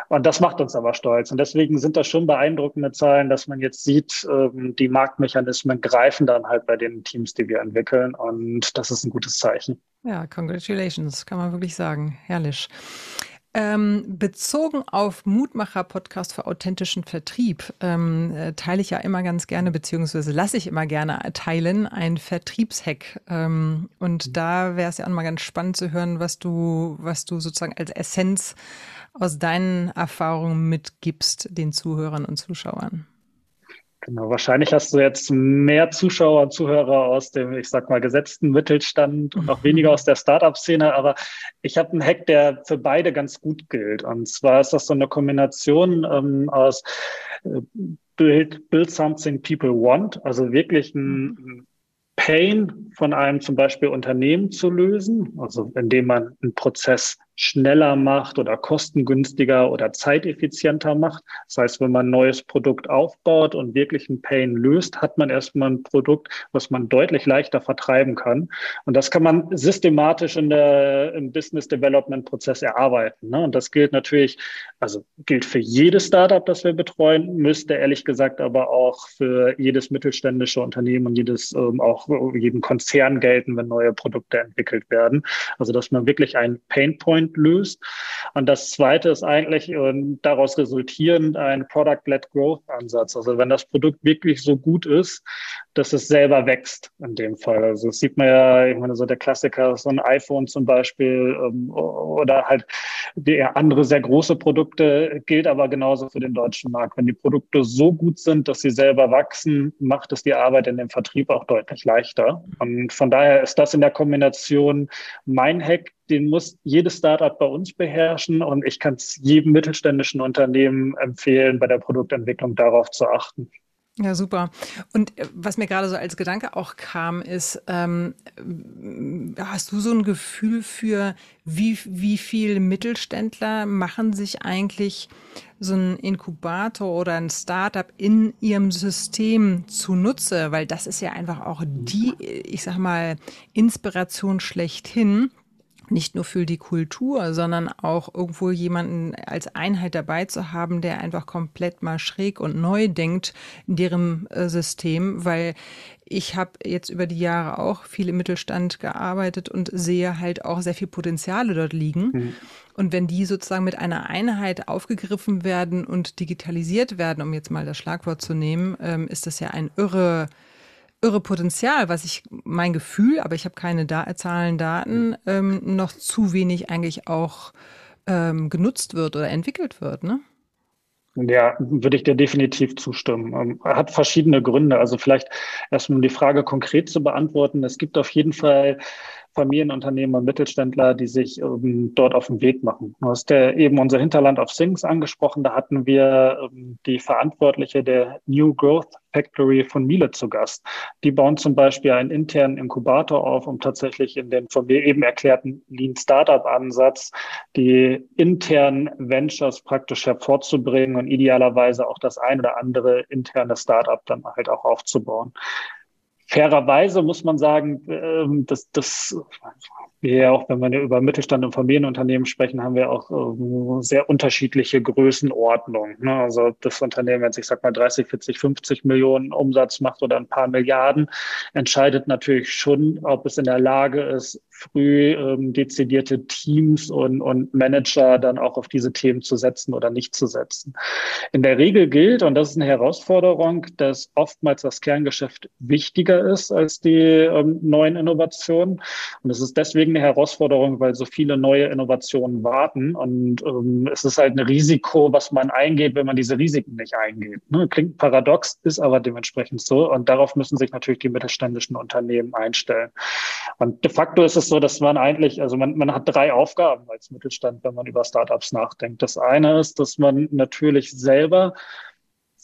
[0.09, 1.31] Und das macht uns aber stolz.
[1.31, 6.27] Und deswegen sind das schon beeindruckende Zahlen, dass man jetzt sieht, ähm, die Marktmechanismen greifen
[6.27, 8.15] dann halt bei den Teams, die wir entwickeln.
[8.15, 9.81] Und das ist ein gutes Zeichen.
[10.03, 12.19] Ja, congratulations, kann man wirklich sagen.
[12.27, 12.69] Herrlich.
[13.55, 19.71] Ähm, bezogen auf Mutmacher-Podcast für authentischen Vertrieb ähm, äh, teile ich ja immer ganz gerne,
[19.71, 23.21] beziehungsweise lasse ich immer gerne teilen, ein Vertriebshack.
[23.29, 27.27] Ähm, und da wäre es ja auch mal ganz spannend zu hören, was du, was
[27.27, 28.55] du sozusagen als Essenz
[29.13, 33.07] aus deinen Erfahrungen mitgibst den Zuhörern und Zuschauern.
[34.05, 38.51] Genau, wahrscheinlich hast du jetzt mehr Zuschauer und Zuhörer aus dem, ich sag mal, gesetzten
[38.51, 41.15] Mittelstand und auch weniger aus der Startup-Szene, aber
[41.63, 44.03] ich habe einen Hack, der für beide ganz gut gilt.
[44.03, 46.83] Und zwar ist das so eine Kombination ähm, aus
[47.45, 47.61] äh,
[48.17, 51.69] build, build something people want, also wirklich ein
[52.17, 58.39] Pain von einem zum Beispiel Unternehmen zu lösen, also indem man einen Prozess schneller macht
[58.39, 61.23] oder kostengünstiger oder zeiteffizienter macht.
[61.47, 65.31] Das heißt, wenn man ein neues Produkt aufbaut und wirklich einen Pain löst, hat man
[65.31, 68.49] erstmal ein Produkt, was man deutlich leichter vertreiben kann.
[68.85, 73.31] Und das kann man systematisch in der, im Business Development Prozess erarbeiten.
[73.31, 73.45] Ne?
[73.45, 74.39] Und das gilt natürlich,
[74.81, 79.91] also gilt für jedes Startup, das wir betreuen, müsste ehrlich gesagt aber auch für jedes
[79.91, 85.23] mittelständische Unternehmen und jedes, ähm, auch jeden Konzern gelten, wenn neue Produkte entwickelt werden.
[85.59, 87.83] Also, dass man wirklich einen Pain Point Point löst.
[88.35, 93.17] Und das zweite ist eigentlich und daraus resultierend ein Product-led Growth-Ansatz.
[93.17, 95.23] Also wenn das Produkt wirklich so gut ist,
[95.75, 97.65] dass es selber wächst in dem Fall.
[97.65, 101.37] Also das sieht man ja, ich meine, so der Klassiker, so ein iPhone zum Beispiel
[101.39, 102.67] ähm, oder halt
[103.55, 106.97] andere sehr große Produkte, gilt aber genauso für den deutschen Markt.
[106.97, 110.77] Wenn die Produkte so gut sind, dass sie selber wachsen, macht es die Arbeit in
[110.77, 112.45] dem Vertrieb auch deutlich leichter.
[112.59, 114.89] Und von daher ist das in der Kombination
[115.27, 120.21] mein Hack, den muss jedes Startup bei uns beherrschen und ich kann es jedem mittelständischen
[120.21, 123.51] Unternehmen empfehlen, bei der Produktentwicklung darauf zu achten.
[123.99, 124.51] Ja, super.
[124.95, 128.15] Und äh, was mir gerade so als Gedanke auch kam, ist, ähm,
[129.39, 135.11] hast du so ein Gefühl für, wie, wie viele Mittelständler machen sich eigentlich
[135.61, 140.53] so ein Inkubator oder ein Startup in ihrem System zunutze?
[140.53, 143.17] Weil das ist ja einfach auch die, ich sag mal,
[143.53, 145.31] Inspiration schlechthin
[145.91, 151.01] nicht nur für die Kultur, sondern auch irgendwo jemanden als Einheit dabei zu haben, der
[151.01, 153.35] einfach komplett mal schräg und neu denkt
[153.67, 155.55] in deren äh, System, weil
[156.05, 160.61] ich habe jetzt über die Jahre auch viel im Mittelstand gearbeitet und sehe halt auch
[160.61, 162.11] sehr viel Potenziale dort liegen.
[162.13, 162.33] Mhm.
[162.75, 167.65] Und wenn die sozusagen mit einer Einheit aufgegriffen werden und digitalisiert werden, um jetzt mal
[167.65, 170.29] das Schlagwort zu nehmen, ähm, ist das ja ein irre
[171.03, 175.93] irre Potenzial, was ich mein Gefühl, aber ich habe keine da Zahlen, Daten, ähm, noch
[175.93, 177.53] zu wenig eigentlich auch
[178.07, 180.05] ähm, genutzt wird oder entwickelt wird.
[180.05, 180.21] Ne?
[181.15, 183.35] Ja, würde ich dir definitiv zustimmen.
[183.35, 184.79] Ähm, hat verschiedene Gründe.
[184.79, 185.29] Also vielleicht
[185.71, 187.63] erstmal um die Frage konkret zu beantworten.
[187.65, 188.79] Es gibt auf jeden Fall
[189.35, 192.95] Familienunternehmer, Mittelständler, die sich ähm, dort auf den Weg machen.
[193.01, 195.43] Du hast ja eben unser Hinterland of Things angesprochen.
[195.43, 200.65] Da hatten wir ähm, die Verantwortliche der New Growth Factory von Miele zu Gast.
[201.05, 205.03] Die bauen zum Beispiel einen internen Inkubator auf, um tatsächlich in den von mir eben
[205.03, 207.11] erklärten Lean Startup Ansatz
[207.57, 214.25] die internen Ventures praktisch hervorzubringen und idealerweise auch das ein oder andere interne Startup dann
[214.25, 215.33] halt auch aufzubauen
[216.33, 219.15] fairerweise muss man sagen, ähm, dass das
[220.01, 224.81] ja auch, wenn wir über Mittelstand und Familienunternehmen sprechen, haben wir auch äh, sehr unterschiedliche
[224.81, 225.99] Größenordnungen.
[226.01, 226.15] Ne?
[226.15, 230.17] Also das Unternehmen, wenn es, ich sag mal, 30, 40, 50 Millionen Umsatz macht oder
[230.17, 231.11] ein paar Milliarden,
[231.53, 237.53] entscheidet natürlich schon, ob es in der Lage ist, früh ähm, dezidierte Teams und, und
[237.55, 240.75] Manager dann auch auf diese Themen zu setzen oder nicht zu setzen.
[241.33, 246.53] In der Regel gilt, und das ist eine Herausforderung, dass oftmals das Kerngeschäft wichtiger ist
[246.53, 248.83] als die ähm, neuen Innovationen.
[249.23, 252.95] Und es ist deswegen eine Herausforderung, weil so viele neue Innovationen warten.
[252.95, 256.95] Und ähm, es ist halt ein Risiko, was man eingeht, wenn man diese Risiken nicht
[256.95, 257.41] eingeht.
[257.51, 257.69] Ne?
[257.69, 259.91] Klingt paradox, ist aber dementsprechend so.
[259.91, 262.91] Und darauf müssen sich natürlich die mittelständischen Unternehmen einstellen.
[263.59, 266.85] Und de facto ist es so, dass man eigentlich, also man, man hat drei Aufgaben
[266.91, 269.01] als Mittelstand, wenn man über Startups nachdenkt.
[269.01, 271.55] Das eine ist, dass man natürlich selber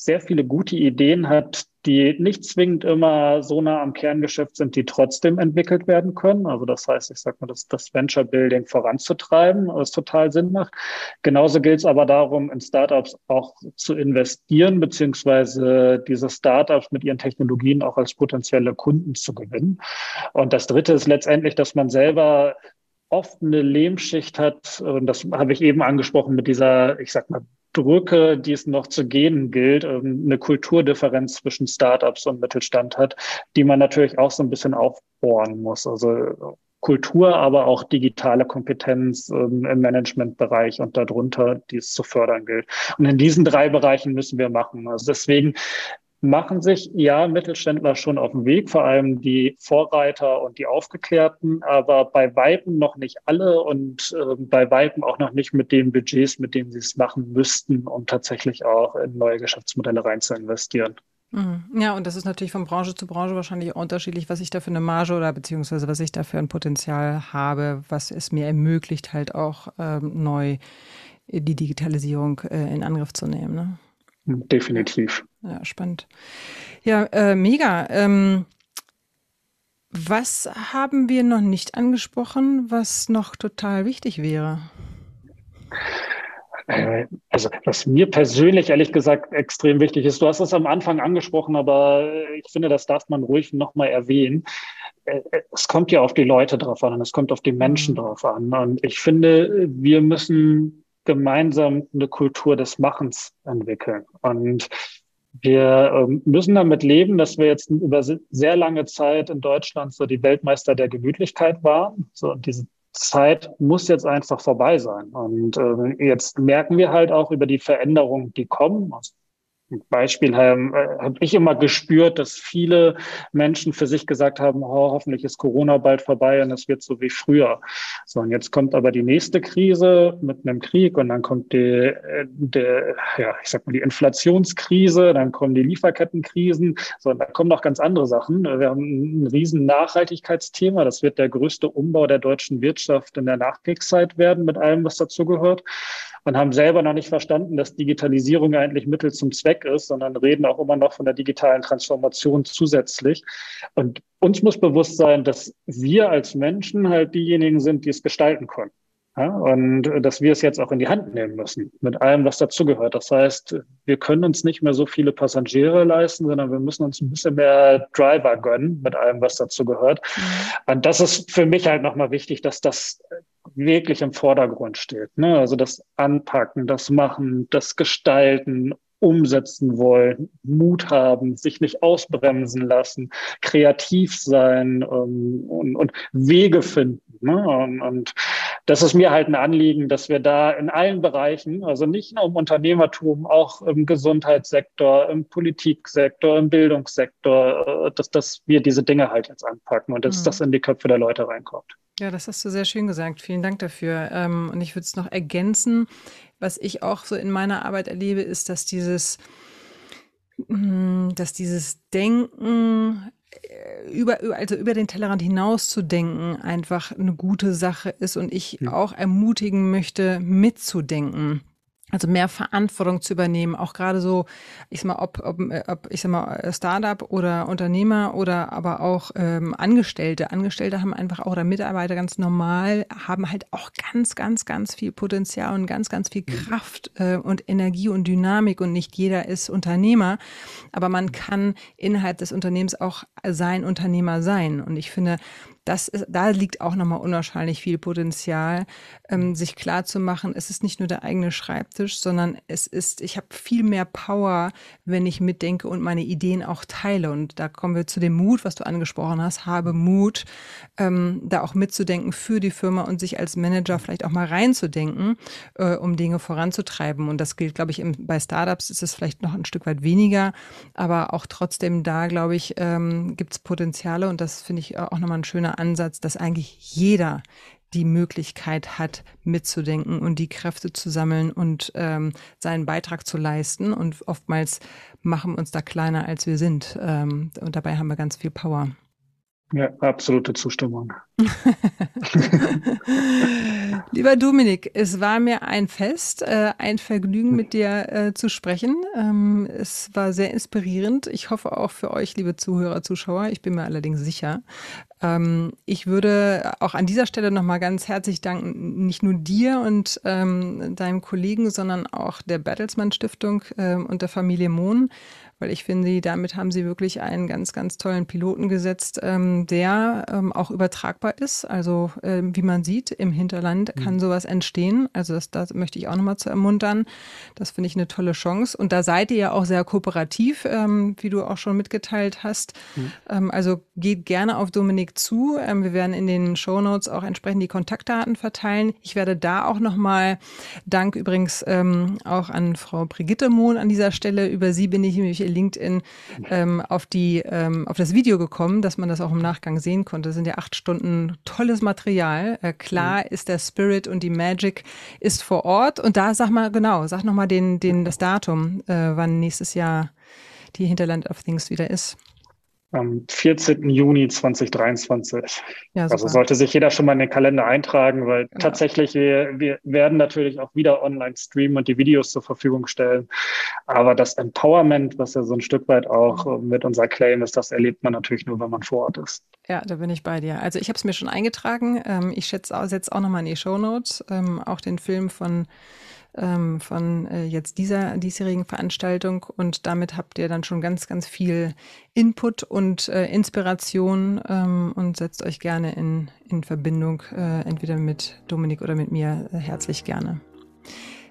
[0.01, 4.85] sehr viele gute Ideen hat, die nicht zwingend immer so nah am Kerngeschäft sind, die
[4.85, 6.47] trotzdem entwickelt werden können.
[6.47, 10.73] Also das heißt, ich sag mal, dass das Venture Building voranzutreiben, was total Sinn macht.
[11.23, 17.19] Genauso gilt es aber darum, in Startups auch zu investieren, beziehungsweise diese Startups mit ihren
[17.19, 19.81] Technologien auch als potenzielle Kunden zu gewinnen.
[20.33, 22.55] Und das dritte ist letztendlich, dass man selber
[23.09, 27.41] oft eine Lehmschicht hat, und das habe ich eben angesprochen mit dieser, ich sag mal,
[27.85, 33.17] Brücke, die es noch zu gehen gilt, ähm, eine Kulturdifferenz zwischen Startups und Mittelstand hat,
[33.57, 35.87] die man natürlich auch so ein bisschen aufbohren muss.
[35.87, 42.47] Also Kultur, aber auch digitale Kompetenz ähm, im Managementbereich und darunter, die es zu fördern
[42.47, 42.67] gilt.
[42.99, 44.87] Und in diesen drei Bereichen müssen wir machen.
[44.89, 45.55] Also deswegen
[46.21, 51.63] machen sich ja Mittelständler schon auf den Weg, vor allem die Vorreiter und die Aufgeklärten,
[51.63, 55.93] aber bei Weitem noch nicht alle und äh, bei Weitem auch noch nicht mit den
[55.93, 60.35] Budgets, mit denen sie es machen müssten, um tatsächlich auch in neue Geschäftsmodelle rein zu
[60.35, 60.97] investieren.
[61.31, 61.65] Mhm.
[61.75, 64.71] Ja, und das ist natürlich von Branche zu Branche wahrscheinlich unterschiedlich, was ich da für
[64.71, 69.13] eine Marge oder beziehungsweise was ich da für ein Potenzial habe, was es mir ermöglicht,
[69.13, 70.57] halt auch ähm, neu
[71.31, 73.55] die Digitalisierung äh, in Angriff zu nehmen.
[73.55, 73.79] Ne?
[74.29, 75.25] Definitiv.
[75.43, 76.07] Ja, spannend.
[76.83, 77.87] Ja, äh, mega.
[77.91, 78.47] Ähm,
[79.91, 84.59] was haben wir noch nicht angesprochen, was noch total wichtig wäre?
[86.67, 91.01] Äh, also, was mir persönlich ehrlich gesagt extrem wichtig ist, du hast es am Anfang
[91.01, 94.45] angesprochen, aber ich finde, das darf man ruhig nochmal erwähnen.
[95.07, 97.95] Äh, es kommt ja auf die Leute drauf an und es kommt auf die Menschen
[97.95, 97.99] mhm.
[97.99, 98.53] drauf an.
[98.53, 104.05] Und ich finde, wir müssen gemeinsam eine Kultur des Machens entwickeln.
[104.21, 104.69] Und
[105.41, 110.07] wir ähm, müssen damit leben, dass wir jetzt über sehr lange Zeit in Deutschland so
[110.07, 112.11] die Weltmeister der Gemütlichkeit waren.
[112.13, 115.07] So, diese Zeit muss jetzt einfach vorbei sein.
[115.07, 118.93] Und äh, jetzt merken wir halt auch über die Veränderungen, die kommen.
[119.91, 122.97] Beispiel ähm, äh, habe ich immer gespürt, dass viele
[123.33, 127.01] Menschen für sich gesagt haben, oh, hoffentlich ist Corona bald vorbei und es wird so
[127.01, 127.61] wie früher.
[128.07, 131.59] So, und jetzt kommt aber die nächste Krise mit einem Krieg und dann kommt die,
[131.59, 132.67] äh, die
[133.19, 137.61] ja, ich sag mal, die Inflationskrise, dann kommen die Lieferkettenkrisen, so, und dann kommen noch
[137.61, 138.45] ganz andere Sachen.
[138.45, 140.85] Wir haben ein riesen Nachhaltigkeitsthema.
[140.85, 144.97] Das wird der größte Umbau der deutschen Wirtschaft in der Nachkriegszeit werden mit allem, was
[144.97, 145.63] dazugehört
[146.29, 150.47] und haben selber noch nicht verstanden, dass Digitalisierung eigentlich Mittel zum Zweck ist, sondern reden
[150.47, 153.23] auch immer noch von der digitalen Transformation zusätzlich.
[153.75, 158.47] Und uns muss bewusst sein, dass wir als Menschen halt diejenigen sind, die es gestalten
[158.47, 158.71] können.
[159.19, 162.39] Ja, und dass wir es jetzt auch in die Hand nehmen müssen, mit allem, was
[162.39, 162.95] dazugehört.
[162.95, 167.01] Das heißt, wir können uns nicht mehr so viele Passagiere leisten, sondern wir müssen uns
[167.01, 170.01] ein bisschen mehr Driver gönnen, mit allem, was dazugehört.
[170.17, 170.73] Mhm.
[170.73, 173.01] Und das ist für mich halt nochmal wichtig, dass das
[173.57, 175.17] wirklich im Vordergrund steht.
[175.17, 175.37] Ne?
[175.37, 183.11] Also das Anpacken, das Machen, das Gestalten, umsetzen wollen, Mut haben, sich nicht ausbremsen lassen,
[183.41, 187.03] kreativ sein ähm, und, und Wege finden.
[187.21, 187.37] Ne?
[187.37, 188.15] Und, und
[188.67, 192.27] das ist mir halt ein Anliegen, dass wir da in allen Bereichen, also nicht nur
[192.27, 199.11] im Unternehmertum, auch im Gesundheitssektor, im Politiksektor, im Bildungssektor, äh, dass, dass wir diese Dinge
[199.11, 200.25] halt jetzt anpacken und dass mhm.
[200.25, 201.77] das in die Köpfe der Leute reinkommt.
[201.99, 203.21] Ja, das hast du sehr schön gesagt.
[203.21, 204.11] Vielen Dank dafür.
[204.13, 205.89] Ähm, und ich würde es noch ergänzen.
[206.39, 209.19] Was ich auch so in meiner Arbeit erlebe, ist, dass dieses,
[210.47, 217.15] mm, dass dieses Denken äh, über, also über den Tellerrand hinaus zu denken, einfach eine
[217.15, 218.73] gute Sache ist und ich ja.
[218.73, 221.43] auch ermutigen möchte, mitzudenken.
[221.91, 224.27] Also mehr Verantwortung zu übernehmen, auch gerade so,
[224.69, 229.11] ich sag mal, ob, ob, ob ich sag mal, Startup oder Unternehmer oder aber auch
[229.15, 230.31] ähm, Angestellte.
[230.31, 234.93] Angestellte haben einfach auch oder Mitarbeiter ganz normal, haben halt auch ganz, ganz, ganz viel
[234.93, 239.49] Potenzial und ganz, ganz viel Kraft äh, und Energie und Dynamik und nicht jeder ist
[239.49, 240.19] Unternehmer.
[240.73, 244.61] Aber man kann innerhalb des Unternehmens auch sein Unternehmer sein.
[244.61, 245.19] Und ich finde,
[245.69, 248.65] das ist, da liegt auch nochmal unwahrscheinlich viel Potenzial,
[249.11, 253.03] ähm, sich klar zu machen, es ist nicht nur der eigene Schreibtisch, sondern es ist,
[253.03, 254.51] ich habe viel mehr Power,
[254.87, 257.11] wenn ich mitdenke und meine Ideen auch teile.
[257.11, 260.25] Und da kommen wir zu dem Mut, was du angesprochen hast, habe Mut,
[260.79, 265.17] ähm, da auch mitzudenken für die Firma und sich als Manager vielleicht auch mal reinzudenken,
[265.57, 267.11] äh, um Dinge voranzutreiben.
[267.11, 269.83] Und das gilt, glaube ich, im, bei Startups ist es vielleicht noch ein Stück weit
[269.83, 270.33] weniger,
[270.73, 274.99] aber auch trotzdem da, glaube ich, ähm, gibt es Potenziale und das finde ich auch
[274.99, 277.23] nochmal ein schöner Ansatz, dass eigentlich jeder
[277.75, 283.73] die Möglichkeit hat, mitzudenken und die Kräfte zu sammeln und ähm, seinen Beitrag zu leisten.
[283.73, 284.61] Und oftmals
[285.03, 286.79] machen wir uns da kleiner, als wir sind.
[286.81, 288.69] Ähm, und dabei haben wir ganz viel Power.
[289.53, 290.93] Ja, absolute Zustimmung.
[293.93, 298.77] Lieber Dominik, es war mir ein Fest, äh, ein Vergnügen mit dir äh, zu sprechen.
[298.95, 301.07] Ähm, es war sehr inspirierend.
[301.07, 303.29] Ich hoffe auch für euch, liebe Zuhörer, Zuschauer.
[303.31, 304.43] Ich bin mir allerdings sicher.
[305.03, 310.01] Ähm, ich würde auch an dieser Stelle nochmal ganz herzlich danken, nicht nur dir und
[310.05, 314.91] ähm, deinem Kollegen, sondern auch der Bertelsmann Stiftung und der Familie Mohn
[315.39, 320.07] weil ich finde, damit haben sie wirklich einen ganz, ganz tollen Piloten gesetzt, ähm, der
[320.11, 321.45] ähm, auch übertragbar ist.
[321.45, 324.01] Also ähm, wie man sieht, im Hinterland kann mhm.
[324.01, 324.89] sowas entstehen.
[324.93, 326.87] Also das, das möchte ich auch nochmal zu ermuntern.
[327.37, 328.57] Das finde ich eine tolle Chance.
[328.57, 332.55] Und da seid ihr ja auch sehr kooperativ, ähm, wie du auch schon mitgeteilt hast.
[332.75, 332.93] Mhm.
[333.09, 335.39] Ähm, also geht gerne auf Dominik zu.
[335.41, 338.75] Ähm, wir werden in den Show Notes auch entsprechend die Kontaktdaten verteilen.
[338.83, 340.19] Ich werde da auch nochmal,
[340.67, 345.21] Dank übrigens auch an Frau Brigitte Mohn an dieser Stelle, über sie bin ich nämlich
[345.29, 345.83] LinkedIn
[346.31, 349.85] ähm, auf, die, ähm, auf das Video gekommen, dass man das auch im Nachgang sehen
[349.85, 350.09] konnte.
[350.09, 352.39] Das sind ja acht Stunden tolles Material.
[352.43, 353.07] Äh, klar mhm.
[353.11, 354.65] ist der Spirit und die Magic
[355.01, 355.81] ist vor Ort.
[355.81, 359.91] Und da sag mal genau, sag nochmal den, den, das Datum, äh, wann nächstes Jahr
[360.57, 361.97] die Hinterland of Things wieder ist
[362.71, 363.69] am 14.
[363.71, 365.43] Juni 2023.
[365.75, 368.43] Ja, also sollte sich jeder schon mal in den Kalender eintragen, weil genau.
[368.43, 373.09] tatsächlich wir, wir werden natürlich auch wieder online streamen und die Videos zur Verfügung stellen.
[373.67, 376.49] Aber das Empowerment, was ja so ein Stück weit auch mhm.
[376.49, 379.25] mit unserer Claim ist, das erlebt man natürlich nur, wenn man vor Ort ist.
[379.49, 380.43] Ja, da bin ich bei dir.
[380.43, 381.83] Also ich habe es mir schon eingetragen.
[381.87, 385.47] Ähm, ich schätze, setze auch nochmal in die Show Notes ähm, auch den Film von
[386.17, 391.07] ähm, von äh, jetzt dieser diesjährigen Veranstaltung und damit habt ihr dann schon ganz, ganz
[391.07, 391.55] viel
[391.95, 398.21] Input und äh, Inspiration ähm, und setzt euch gerne in, in Verbindung, äh, entweder mit
[398.27, 400.21] Dominik oder mit mir, äh, herzlich gerne.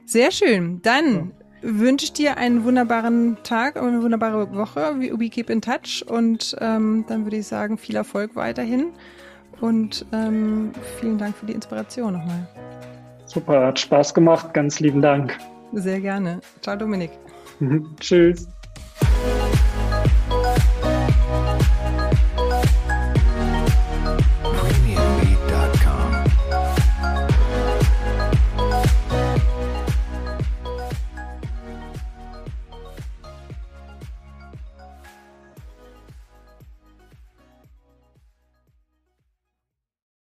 [0.06, 0.82] Sehr schön.
[0.82, 1.46] Dann ja.
[1.61, 4.95] Wünsche dir einen wunderbaren Tag und eine wunderbare Woche.
[4.99, 8.93] We keep in touch und ähm, dann würde ich sagen, viel Erfolg weiterhin
[9.61, 12.47] und ähm, vielen Dank für die Inspiration nochmal.
[13.25, 14.53] Super, hat Spaß gemacht.
[14.53, 15.37] Ganz lieben Dank.
[15.73, 16.39] Sehr gerne.
[16.61, 17.11] Ciao, Dominik.
[17.99, 18.47] Tschüss.